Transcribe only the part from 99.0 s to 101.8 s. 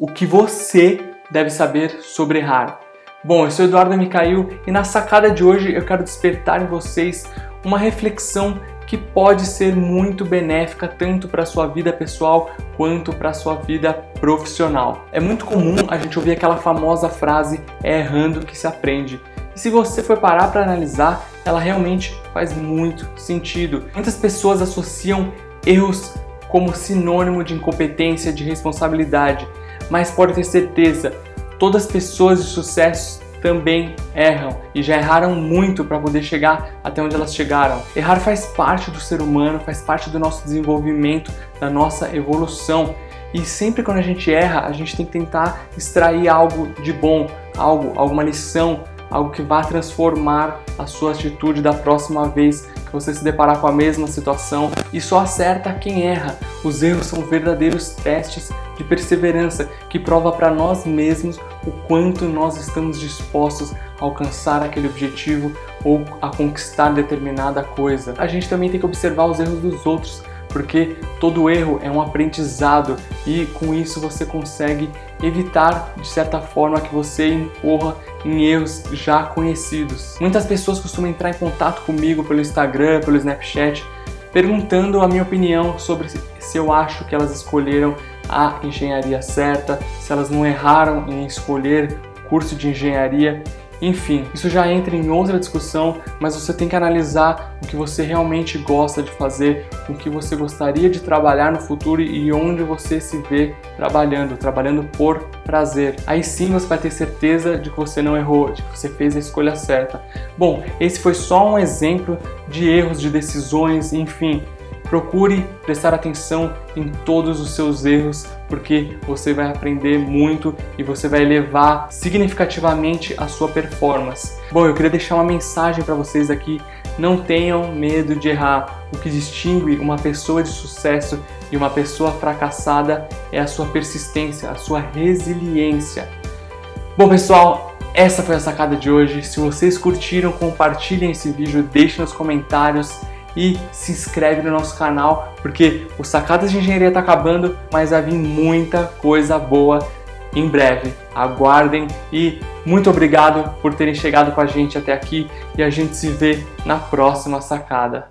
de fazer, o que você gostaria de trabalhar no